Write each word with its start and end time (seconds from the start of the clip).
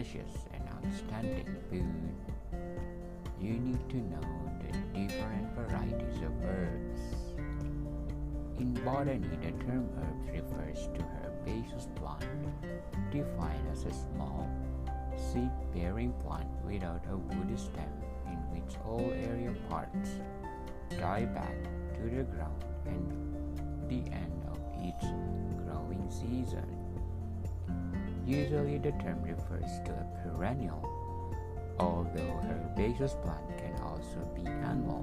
delicious 0.00 0.46
and 0.54 0.62
outstanding 0.68 1.56
food. 1.68 2.14
You 3.38 3.52
need 3.52 3.88
to 3.90 3.96
know 3.96 4.20
the 4.60 4.98
different 4.98 5.52
varieties 5.54 6.22
of 6.22 6.32
herbs. 6.42 7.00
In 8.58 8.74
botany, 8.84 9.28
the 9.42 9.50
term 9.64 9.88
herbs 9.98 10.28
refers 10.32 10.88
to 10.94 11.04
herbaceous 11.22 11.88
plant, 11.96 12.24
defined 13.10 13.68
as 13.72 13.84
a 13.84 13.92
small, 13.92 14.48
seed-bearing 15.16 16.14
plant 16.24 16.48
without 16.64 17.04
a 17.10 17.16
woody 17.16 17.56
stem 17.56 17.92
in 18.26 18.38
which 18.52 18.76
all 18.86 19.12
aerial 19.26 19.54
parts 19.68 20.20
die 20.98 21.26
back 21.26 21.56
to 21.94 22.02
the 22.04 22.22
ground 22.22 22.64
and 22.86 23.90
the 23.90 24.10
end 24.12 24.44
of 24.48 24.58
each 24.82 25.10
growing 25.66 26.06
season. 26.08 26.89
Usually 28.30 28.78
the 28.78 28.92
term 28.92 29.20
refers 29.24 29.80
to 29.86 29.90
a 29.90 30.06
perennial, 30.22 30.80
although 31.80 32.40
herbaceous 32.46 33.16
plant 33.24 33.58
can 33.58 33.74
also 33.82 34.20
be 34.36 34.46
annual, 34.46 35.02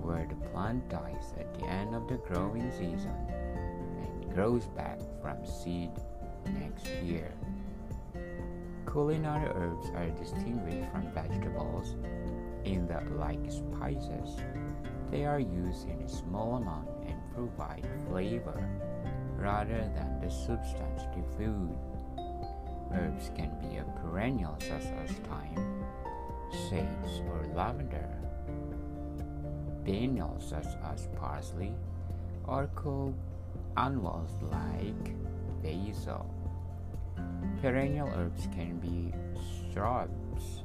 where 0.00 0.28
the 0.28 0.36
plant 0.50 0.88
dies 0.88 1.34
at 1.36 1.52
the 1.58 1.66
end 1.66 1.92
of 1.92 2.06
the 2.06 2.18
growing 2.18 2.70
season 2.70 3.16
and 3.32 4.32
grows 4.32 4.66
back 4.76 5.00
from 5.20 5.44
seed 5.44 5.90
next 6.60 6.86
year. 7.02 7.32
Culinary 8.86 9.50
herbs 9.56 9.90
are 9.96 10.10
distinguished 10.10 10.88
from 10.92 11.10
vegetables 11.10 11.96
in 12.64 12.86
that, 12.86 13.10
like 13.18 13.50
spices, 13.50 14.36
they 15.10 15.24
are 15.26 15.40
used 15.40 15.88
in 15.88 16.00
a 16.00 16.08
small 16.08 16.54
amount 16.54 16.88
and 17.08 17.16
provide 17.34 17.84
flavor 18.08 18.70
rather 19.44 19.90
than 19.94 20.18
the 20.22 20.30
substance 20.30 21.02
to 21.12 21.22
food. 21.36 21.76
Herbs 22.94 23.30
can 23.36 23.50
be 23.60 23.76
a 23.76 23.84
perennial 24.00 24.56
such 24.58 24.86
as 25.04 25.10
thyme, 25.28 25.84
sage, 26.70 27.20
or 27.28 27.44
lavender. 27.54 28.08
Biennials 29.84 30.48
such 30.48 30.72
as 30.90 31.08
parsley 31.20 31.74
or 32.46 32.70
called 32.74 33.14
annuals 33.76 34.30
like 34.50 35.12
basil. 35.62 36.24
Perennial 37.60 38.08
herbs 38.16 38.48
can 38.54 38.78
be 38.78 39.12
shrubs 39.70 40.62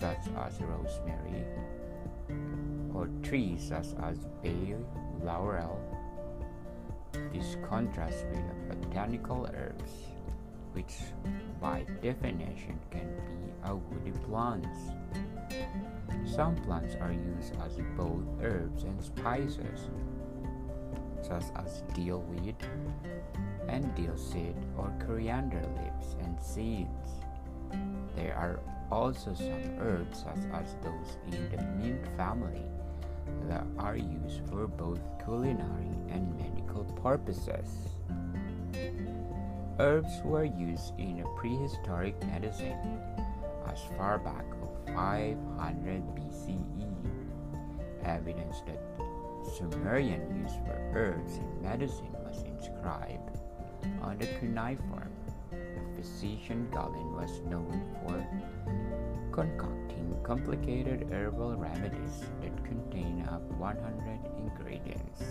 such 0.00 0.26
as 0.36 0.60
rosemary 0.62 1.44
or 2.92 3.08
trees 3.22 3.68
such 3.68 3.94
as 4.02 4.18
bay, 4.42 4.74
laurel. 5.22 5.87
This 7.38 7.56
contrasts 7.62 8.24
with 8.32 8.68
botanical 8.68 9.48
herbs, 9.54 9.92
which 10.72 10.96
by 11.60 11.86
definition 12.02 12.80
can 12.90 13.14
be 13.14 13.52
a 13.62 13.76
woody 13.76 14.10
plants. 14.26 14.76
Some 16.26 16.56
plants 16.56 16.96
are 17.00 17.12
used 17.12 17.54
as 17.64 17.78
both 17.96 18.26
herbs 18.42 18.82
and 18.82 19.00
spices, 19.00 19.88
such 21.22 21.44
as 21.54 21.84
dill 21.94 22.22
weed 22.22 22.56
and 23.68 23.94
dill 23.94 24.16
seed 24.16 24.56
or 24.76 24.92
coriander 25.06 25.62
leaves 25.78 26.16
and 26.24 26.42
seeds. 26.42 27.22
There 28.16 28.34
are 28.34 28.58
also 28.90 29.32
some 29.34 29.78
herbs 29.78 30.24
such 30.24 30.42
as 30.52 30.74
those 30.82 31.18
in 31.30 31.50
the 31.54 31.62
mint 31.78 32.04
family 32.16 32.66
that 33.46 33.64
are 33.78 33.96
used 33.96 34.40
for 34.48 34.66
both 34.66 34.98
culinary 35.22 35.94
and 36.08 36.36
medical 36.78 37.02
purposes. 37.02 37.68
Herbs 39.78 40.20
were 40.24 40.44
used 40.44 40.92
in 40.98 41.24
prehistoric 41.36 42.14
medicine 42.26 43.00
as 43.66 43.78
far 43.96 44.18
back 44.18 44.44
as 44.62 44.94
500 44.94 46.02
BCE. 46.16 46.86
Evidence 48.04 48.62
that 48.66 48.80
Sumerian 49.56 50.42
use 50.42 50.52
for 50.66 50.78
herbs 50.94 51.36
in 51.36 51.62
medicine 51.62 52.12
was 52.24 52.42
inscribed 52.42 53.38
on 54.02 54.18
the 54.18 54.26
cuneiform. 54.26 55.12
The 55.50 56.02
physician 56.02 56.68
Galen 56.72 57.14
was 57.14 57.40
known 57.48 57.82
for 58.02 58.26
concocting 59.32 59.88
complicated 60.28 61.08
herbal 61.10 61.56
remedies 61.56 62.24
that 62.42 62.52
contain 62.64 63.26
up 63.30 63.40
100 63.56 64.20
ingredients. 64.36 65.22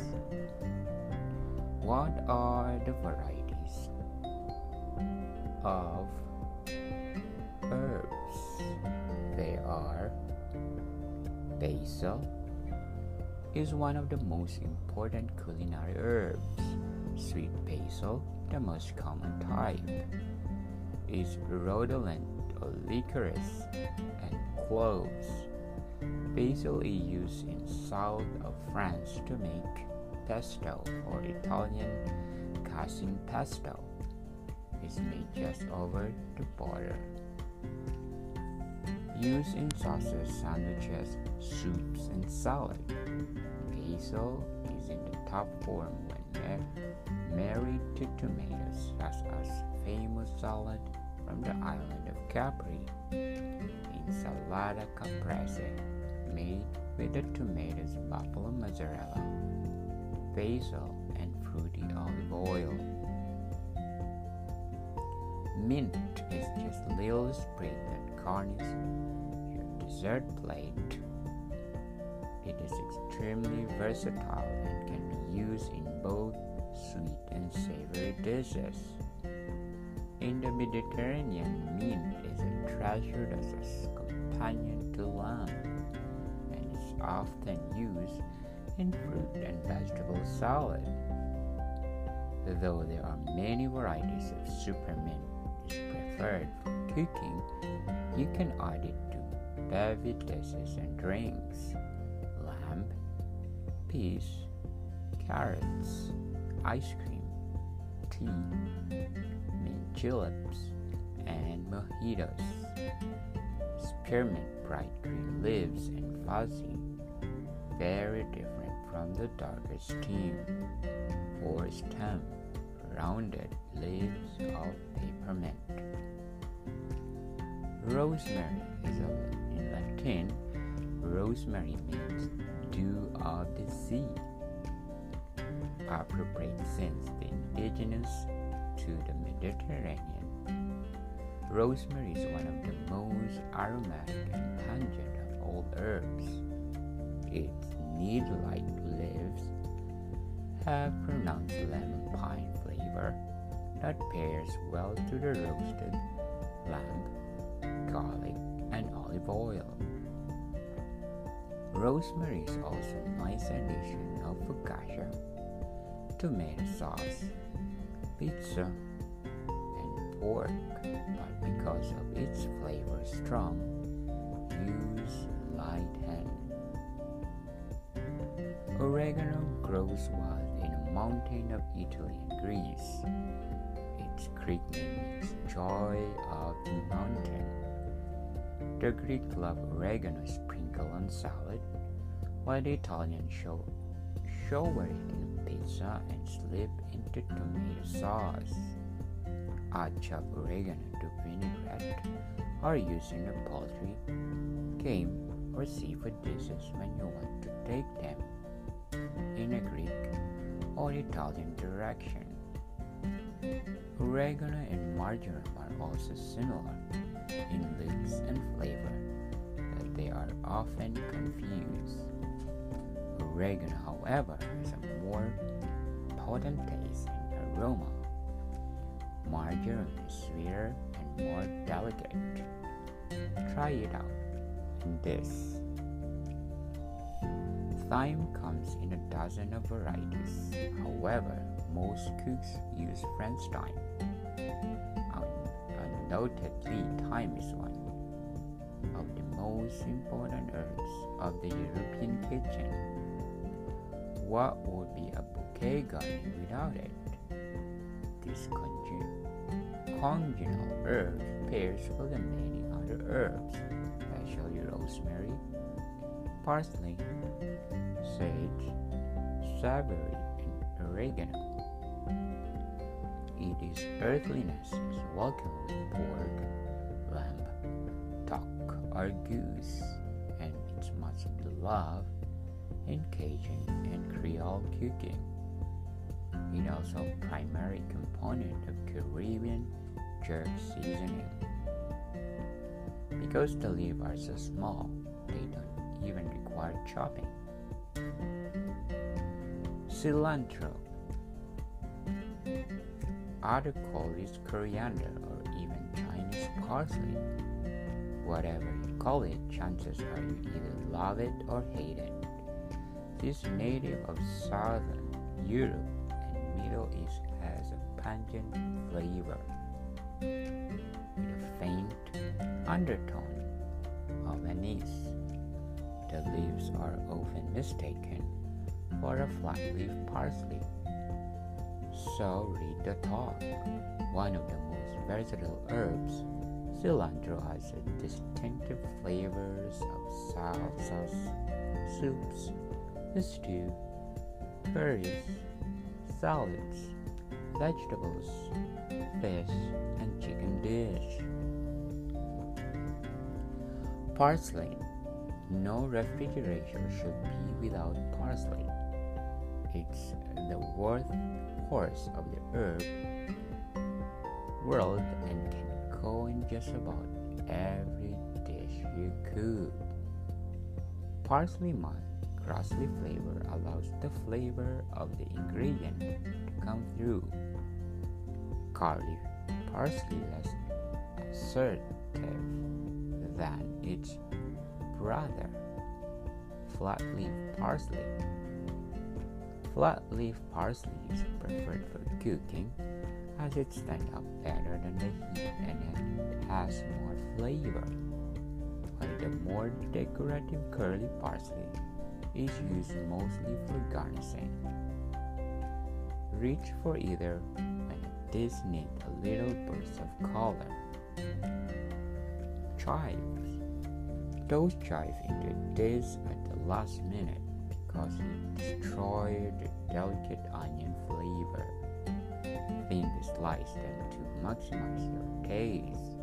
What 1.87 2.11
are 2.27 2.75
the 2.83 2.91
varieties 2.91 3.87
of 5.63 6.05
herbs? 7.63 8.37
They 9.37 9.55
are 9.63 10.11
basil 11.61 12.19
is 13.55 13.73
one 13.73 13.95
of 13.95 14.09
the 14.09 14.17
most 14.25 14.61
important 14.63 15.31
culinary 15.41 15.95
herbs. 15.95 16.59
Sweet 17.15 17.55
basil, 17.65 18.21
the 18.51 18.59
most 18.59 18.97
common 18.97 19.39
type, 19.39 19.79
is 21.07 21.37
rhodolent 21.49 22.27
or 22.61 22.73
licorice 22.85 23.63
and 23.73 24.35
cloves. 24.67 25.27
Basil 26.35 26.81
is 26.81 27.01
used 27.01 27.47
in 27.47 27.65
south 27.65 28.27
of 28.43 28.53
France 28.73 29.21
to 29.25 29.37
make 29.37 29.87
pesto 30.27 30.83
or 31.09 31.21
Italian 31.21 31.89
cassine 32.69 33.17
pesto. 33.27 33.79
is 34.85 34.99
made 34.99 35.27
just 35.33 35.63
over 35.73 36.11
the 36.35 36.43
border. 36.57 36.97
Used 39.19 39.57
in 39.57 39.71
sauces, 39.77 40.29
sandwiches, 40.41 41.17
soups, 41.39 42.07
and 42.07 42.29
salad. 42.29 42.79
Basil 43.71 44.43
is 44.79 44.89
in 44.89 45.03
the 45.05 45.17
top 45.29 45.47
form 45.63 45.95
when 46.07 46.63
married 47.35 47.81
to 47.95 48.05
tomatoes, 48.17 48.93
as 49.01 49.15
as 49.41 49.49
famous 49.83 50.29
salad 50.39 50.79
from 51.25 51.41
the 51.41 51.55
island 51.65 52.07
of 52.07 52.29
Capri. 52.29 52.79
Insalata 53.11 54.85
caprese, 54.95 55.69
made 56.33 56.63
with 56.97 57.13
the 57.13 57.23
tomatoes, 57.37 57.95
buffalo 58.09 58.51
mozzarella, 58.51 59.21
basil, 60.37 60.95
and 61.15 61.33
fruity 61.43 61.83
olive 61.97 62.31
oil. 62.31 62.73
Mint 65.57 65.95
is 66.29 66.45
just 66.61 66.79
a 66.91 66.95
little 67.01 67.33
sprig 67.33 67.73
that 67.89 68.23
garnishes 68.23 68.61
your 69.51 69.65
dessert 69.79 70.23
plate. 70.43 70.99
It 72.45 72.55
is 72.63 72.71
extremely 72.71 73.65
versatile 73.79 74.45
and 74.63 74.87
can 74.87 75.09
be 75.09 75.39
used 75.39 75.73
in 75.73 75.85
both 76.03 76.35
sweet 76.91 77.17
and 77.31 77.51
savory 77.51 78.15
dishes. 78.21 78.77
In 80.21 80.39
the 80.39 80.51
Mediterranean, 80.51 81.67
mint 81.79 82.13
is 82.31 82.39
treasured 82.77 83.33
as 83.39 83.87
a 83.87 83.95
companion 83.95 84.93
to 84.93 85.07
lamb 85.07 85.49
and 86.53 86.77
is 86.77 86.93
often 87.01 87.59
used 87.75 88.21
in 88.77 88.91
fruit 88.91 89.43
and 89.43 89.57
vegetable 89.65 90.19
salad. 90.23 90.85
Though 92.61 92.85
there 92.87 93.05
are 93.05 93.17
many 93.35 93.65
varieties 93.67 94.31
of 94.31 94.47
spearmint 94.53 95.21
is 95.69 95.77
preferred 95.91 96.47
for 96.63 96.87
cooking, 96.89 97.41
you 98.15 98.27
can 98.33 98.53
add 98.61 98.85
it 98.85 98.95
to 99.11 99.61
beverages 99.69 100.53
and 100.77 100.97
drinks. 100.97 101.73
Lamb, 102.45 102.85
peas, 103.89 104.23
carrots, 105.27 106.13
ice 106.63 106.95
cream, 107.05 107.27
tea, 108.09 108.31
mint 109.61 109.93
juleps, 109.93 110.57
and 111.25 111.65
mojitos. 111.67 112.41
Spearmint 113.77 114.63
bright 114.65 114.89
green 115.01 115.43
leaves 115.43 115.89
and 115.89 116.25
fuzzy, 116.25 116.77
very 117.77 118.23
different 118.31 118.66
from 118.91 119.13
the 119.13 119.27
darker 119.37 119.77
stem 119.79 120.65
or 121.43 121.69
stem, 121.71 122.21
rounded 122.95 123.55
leaves 123.75 124.39
of 124.39 124.73
peppermint. 124.95 125.55
Rosemary 127.85 128.61
is 128.83 128.99
a, 128.99 129.09
in 129.55 129.71
Latin. 129.71 130.33
Rosemary 131.01 131.77
means 131.89 132.29
dew 132.71 133.09
of 133.23 133.47
the 133.55 133.71
sea, 133.71 134.05
appropriate 135.89 136.59
since 136.75 137.09
the 137.19 137.27
indigenous 137.29 138.25
to 138.77 138.87
the 139.07 139.13
Mediterranean. 139.23 140.85
Rosemary 141.49 142.11
is 142.11 142.25
one 142.33 142.45
of 142.45 142.61
the 142.65 142.93
most 142.93 143.39
aromatic 143.55 144.27
and 144.33 144.59
pungent 144.67 145.15
of 145.21 145.41
all 145.41 145.65
herbs. 145.77 146.25
Its 147.31 147.76
needle-like 147.97 148.63
leaves 148.99 149.49
have 150.65 150.93
pronounced 151.05 151.55
lemon 151.69 152.09
pine 152.15 152.53
flavor 152.63 153.15
that 153.81 153.97
pairs 154.13 154.49
well 154.71 154.95
to 155.09 155.15
the 155.17 155.27
roasted 155.27 155.93
lamb, 156.69 157.91
garlic, 157.91 158.35
and 158.71 158.89
olive 158.95 159.29
oil. 159.29 159.77
Rosemary 161.73 162.43
is 162.47 162.57
also 162.63 162.97
a 163.05 163.09
nice 163.23 163.49
addition 163.49 164.21
of 164.25 164.35
focaccia, 164.47 165.07
tomato 166.17 166.63
sauce, 166.77 167.25
pizza, 168.19 168.71
and 169.47 170.19
pork, 170.19 170.51
but 170.81 171.41
because 171.41 171.91
of 171.91 172.17
its 172.17 172.47
flavor 172.59 172.99
strong, 173.05 173.59
use 174.65 175.27
light 175.55 175.95
hand. 176.07 176.36
Oregano 178.97 179.45
grows 179.61 180.09
wild 180.11 180.63
in 180.63 180.73
a 180.73 180.91
mountain 180.91 181.51
of 181.51 181.61
Italy 181.79 182.15
and 182.31 182.41
Greece. 182.41 183.03
Its 183.99 184.27
Greek 184.33 184.59
name 184.71 185.21
is 185.21 185.35
joy 185.53 186.01
of 186.31 186.55
the 186.65 186.71
mountain. 186.89 187.45
The 188.79 188.91
Greek 188.93 189.21
love 189.35 189.59
oregano 189.71 190.25
sprinkled 190.25 190.89
on 190.89 191.11
salad, 191.11 191.61
while 192.43 192.59
the 192.59 192.71
Italians 192.71 193.31
show, 193.31 193.63
shower 194.49 194.85
it 194.87 195.11
in 195.11 195.41
pizza 195.45 196.01
and 196.09 196.27
slip 196.27 196.71
into 196.91 197.21
tomato 197.29 197.83
sauce. 197.83 198.55
Add 199.75 200.01
chopped 200.01 200.35
oregano 200.35 200.89
to 201.01 201.11
vinaigrette 201.21 202.03
or 202.63 202.75
use 202.75 203.11
in 203.11 203.27
a 203.27 203.47
poultry, 203.47 203.93
game, 204.83 205.53
or 205.55 205.67
seafood 205.67 206.19
dishes 206.23 206.71
when 206.73 206.97
you 206.97 207.05
want 207.05 207.43
to 207.43 207.49
take 207.67 208.01
them 208.01 208.17
in 208.93 209.53
a 209.53 209.59
Greek 209.69 209.89
or 210.75 210.91
Italian 210.91 211.55
direction. 211.55 212.25
Oregano 213.99 214.57
and 214.69 214.97
marjoram 214.97 215.43
are 215.57 215.71
also 215.81 216.15
similar 216.15 216.75
in 217.29 217.61
looks 217.79 218.19
and 218.27 218.39
flavor, 218.57 218.91
but 219.77 219.93
they 219.95 220.09
are 220.09 220.29
often 220.43 220.93
confused. 221.11 221.99
Oregano, 223.21 223.75
however, 223.85 224.37
has 224.63 224.73
a 224.73 225.03
more 225.03 225.33
potent 226.25 226.59
taste 226.67 227.07
and 227.07 227.57
aroma. 227.57 227.85
Marjoram 229.29 229.87
is 230.07 230.25
sweeter 230.27 230.75
and 230.93 231.25
more 231.25 231.65
delicate. 231.65 232.15
Try 233.53 233.69
it 233.69 233.93
out 233.93 234.05
in 234.85 234.99
this. 235.01 235.59
Thyme 237.89 238.27
comes 238.33 238.75
in 238.83 238.91
a 238.93 238.97
dozen 239.09 239.53
of 239.53 239.63
varieties. 239.63 240.51
However, 240.83 241.41
most 241.73 242.11
cooks 242.25 242.57
use 242.75 243.01
French 243.15 243.39
thyme. 243.51 243.79
Undoubtedly, 245.79 246.83
thyme 247.09 247.35
is 247.37 247.53
one 247.53 247.77
of 248.95 249.15
the 249.15 249.23
most 249.35 249.83
important 249.83 250.49
herbs 250.53 250.91
of 251.19 251.41
the 251.41 251.49
European 251.49 252.17
kitchen. 252.29 252.71
What 254.25 254.57
would 254.67 254.93
be 254.95 255.11
a 255.15 255.21
bouquet 255.21 255.83
garni 255.83 256.19
without 256.39 256.75
it? 256.75 256.91
This 258.25 258.47
congenial 259.99 260.83
herb 260.85 261.21
pairs 261.49 261.89
with 261.97 262.11
many 262.11 262.65
other 262.73 262.99
herbs, 263.09 263.57
especially 264.01 264.59
rosemary, 264.59 265.31
parsley, 266.43 266.97
sage, 268.17 268.71
savory, 269.61 269.97
and 270.39 270.87
oregano. 270.89 271.43
Its 273.61 273.83
earthliness 274.01 274.67
is 274.67 274.99
welcome 275.15 275.51
with 275.67 275.91
pork, 275.91 276.37
lamb, 277.13 278.25
duck, 278.25 278.41
or 278.95 279.09
goose, 279.27 279.81
and 280.39 280.51
it's 280.77 280.91
much 280.99 281.25
beloved 281.43 282.05
in 282.87 283.03
Cajun 283.11 283.63
and 283.91 284.19
Creole 284.19 284.63
cooking. 284.73 285.17
It 286.55 286.71
also 286.71 287.11
primary 287.21 287.81
component 287.89 288.67
of 288.67 288.75
Caribbean 288.91 289.67
jerk 290.25 290.47
seasoning. 290.69 291.29
Because 293.21 293.57
the 293.59 293.69
leaves 293.69 294.01
are 294.01 294.17
so 294.17 294.35
small, 294.35 294.89
they 295.27 295.33
don't 295.33 296.07
even 296.07 296.27
require 296.43 296.79
chopping. 296.91 297.27
Cilantro. 299.89 300.73
Other 303.43 303.73
call 303.91 304.11
it 304.17 304.39
coriander 304.45 305.11
or 305.29 305.41
even 305.57 305.89
Chinese 305.95 306.49
parsley. 306.67 307.17
Whatever 308.25 308.65
you 308.87 308.95
call 308.99 309.23
it, 309.23 309.37
chances 309.49 309.99
are 309.99 310.21
you 310.21 310.37
either 310.41 310.73
love 310.91 311.19
it 311.19 311.31
or 311.47 311.63
hate 311.73 311.97
it. 311.97 312.13
This 313.19 313.43
native 313.57 314.07
of 314.09 314.17
southern 314.47 315.15
Europe 315.47 315.89
and 316.09 316.57
Middle 316.57 316.89
East 317.03 317.21
has 317.41 317.71
a 317.71 318.01
pungent 318.01 318.53
flavor 318.91 319.37
with 320.19 320.31
a 321.43 321.59
faint 321.59 321.93
undertone 322.67 323.61
of 324.27 324.45
anise. 324.45 325.16
The 326.09 326.23
leaves 326.31 326.71
are 326.79 326.97
often 327.09 327.53
mistaken 327.53 328.23
for 329.01 329.19
a 329.19 329.27
flat 329.27 329.59
leaf 329.75 329.91
parsley. 330.07 330.61
So 332.17 332.55
read 332.57 332.83
the 332.85 332.95
talk. 333.07 333.41
One 334.13 334.35
of 334.35 334.47
the 334.47 334.57
most 334.57 334.97
versatile 335.07 335.61
herbs, 335.69 336.23
cilantro 336.81 337.45
has 337.51 337.73
distinctive 338.01 338.79
flavors 339.01 339.75
of 339.81 340.33
salsas, 340.33 341.13
soups, 341.99 342.51
stew, 343.19 343.73
curries, 344.73 345.23
salads, 346.21 346.77
vegetables, 347.59 348.27
fish, 349.21 349.49
and 349.99 350.21
chicken 350.21 350.61
dish. 350.61 351.21
Parsley. 354.15 354.75
No 355.49 355.79
refrigerator 355.85 356.89
should 356.99 357.23
be 357.23 357.69
without 357.69 357.95
parsley. 358.17 358.65
It's 359.73 360.11
the 360.35 360.59
workhorse 360.77 362.09
of 362.17 362.25
the 362.31 362.41
herb 362.53 362.83
world 364.65 365.01
and 365.29 365.51
can 365.51 366.01
go 366.01 366.25
in 366.25 366.45
just 366.49 366.69
about 366.69 367.07
every 367.47 368.15
dish 368.45 368.83
you 368.97 369.13
cook. 369.33 369.73
Parsley 371.23 371.71
malt 371.71 371.95
grassy 372.45 372.87
flavor 372.99 373.41
allows 373.51 373.91
the 374.01 374.09
flavor 374.25 374.83
of 374.93 375.17
the 375.17 375.25
ingredient 375.37 375.99
to 375.99 376.65
come 376.65 376.83
through. 376.97 377.29
Curly 378.73 379.17
parsley 379.71 380.19
less 380.31 380.47
assertive 381.31 381.81
than 382.13 383.79
its 383.83 384.17
brother, 384.97 385.49
flat 386.77 387.01
leaf 387.15 387.31
parsley. 387.57 387.99
Flat 389.73 390.03
leaf 390.11 390.35
parsley 390.53 390.91
is 391.13 391.23
preferred 391.39 391.85
for 391.91 391.99
cooking 392.23 392.71
as 393.39 393.55
it 393.55 393.71
stands 393.71 394.11
out 394.15 394.43
better 394.43 394.79
than 394.83 394.97
the 394.97 395.39
heat 395.39 395.51
and 395.67 395.83
it 396.19 396.43
has 396.49 396.83
more 397.01 397.15
flavor. 397.37 397.87
While 398.97 399.17
the 399.19 399.29
more 399.49 399.69
decorative 399.91 400.71
curly 400.71 401.07
parsley 401.21 401.65
is 402.33 402.51
used 402.75 402.95
mostly 403.07 403.55
for 403.67 403.79
garnishing. 403.91 404.51
Reach 406.33 406.71
for 406.83 406.97
either 406.97 407.41
when 407.53 408.07
this 408.31 408.61
needs 408.65 408.89
a 409.03 409.25
little 409.25 409.53
burst 409.65 409.99
of 409.99 410.33
color. 410.33 410.65
Chives. 412.77 413.56
Don't 414.47 414.81
chive 414.81 415.13
into 415.27 415.53
this 415.75 416.17
at 416.29 416.45
the 416.45 416.55
last 416.69 417.03
minute 417.03 417.41
because 417.69 418.13
it 418.15 418.55
destroys 418.55 419.51
the 419.59 419.93
delicate 419.93 420.39
onion 420.53 420.95
flavor. 421.05 421.65
Thin 422.87 423.11
slice 423.35 423.73
them 423.73 424.09
to 424.09 424.17
maximize 424.41 425.03
your 425.11 425.45
taste. 425.45 426.15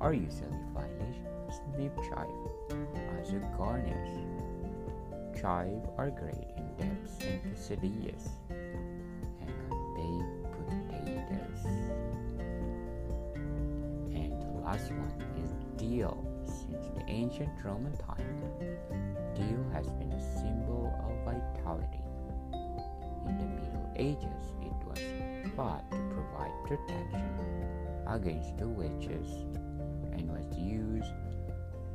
Or 0.00 0.14
usually 0.14 0.56
finely 0.72 1.20
snip 1.50 1.94
chive 2.08 2.26
as 3.20 3.30
a 3.32 3.40
garnish. 3.58 4.16
Chive 5.38 5.86
are 5.98 6.08
great 6.08 6.48
in 6.56 6.64
dips 6.78 7.18
and 7.20 7.42
quesadillas 7.44 8.30
and 8.48 9.50
baked 9.96 10.42
potatoes. 10.54 11.64
And 14.14 14.40
the 14.40 14.60
last 14.64 14.90
one 14.92 15.12
is 15.36 15.50
dill. 15.76 16.29
Ancient 17.10 17.50
Roman 17.64 17.96
time, 17.96 18.38
dill 19.34 19.66
has 19.72 19.84
been 19.98 20.12
a 20.12 20.38
symbol 20.38 20.94
of 21.02 21.24
vitality. 21.24 22.04
In 23.26 23.36
the 23.36 23.46
Middle 23.46 23.90
Ages, 23.96 24.54
it 24.62 24.72
was 24.86 25.00
thought 25.56 25.90
to 25.90 25.96
provide 26.14 26.52
protection 26.68 27.66
against 28.06 28.56
the 28.58 28.68
witches 28.68 29.28
and 30.12 30.30
was 30.30 30.56
used 30.56 31.12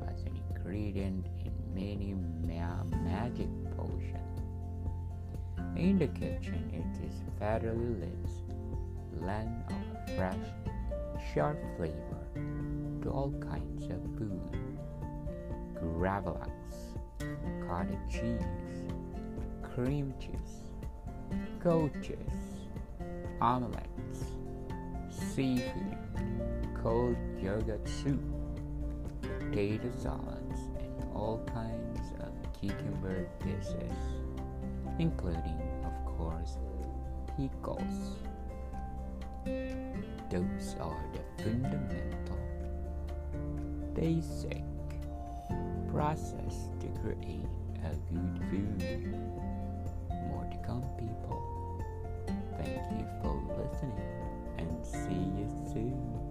as 0.06 0.22
an 0.24 0.38
ingredient 0.50 1.28
in 1.46 1.54
many 1.74 2.14
ma- 2.46 2.84
magic 2.84 3.48
potions. 3.78 4.42
In 5.78 5.98
the 5.98 6.08
kitchen, 6.08 6.70
it 6.74 7.06
is 7.08 7.16
fatally 7.40 7.96
lips, 8.04 8.32
blend 9.14 9.64
of 9.70 10.16
fresh, 10.18 10.36
sharp 11.34 11.58
flavor 11.78 12.28
to 13.02 13.10
all 13.10 13.32
kinds 13.40 13.86
of 13.86 14.02
food. 14.18 14.65
Gravlax, 16.06 16.52
cottage 17.68 17.98
cheese, 18.12 18.86
cream 19.64 20.14
cheese, 20.20 20.62
goat 21.64 21.92
cheese, 22.04 22.20
omelets, 23.42 24.20
seafood, 25.10 25.98
cold 26.84 27.18
yogurt 27.42 27.88
soup, 27.88 28.22
potato 29.24 29.90
salads, 30.00 30.60
and 30.78 31.12
all 31.16 31.44
kinds 31.52 32.12
of 32.20 32.32
cucumber 32.54 33.28
dishes, 33.40 33.98
including, 35.00 35.60
of 35.86 36.06
course, 36.06 36.58
pickles. 37.36 38.20
Those 40.30 40.76
are 40.80 41.04
the 41.14 41.44
fundamental, 41.44 42.38
basic 43.96 44.62
process 45.96 46.68
to 46.82 46.88
create 47.00 47.48
a 47.86 47.96
good 48.12 48.38
food. 48.50 49.16
More 50.28 50.46
to 50.52 50.58
come, 50.58 50.84
people. 51.00 51.42
Thank 52.58 52.82
you 53.00 53.08
for 53.22 53.34
listening 53.56 54.12
and 54.58 54.86
see 54.86 55.24
you 55.40 55.48
soon. 55.72 56.26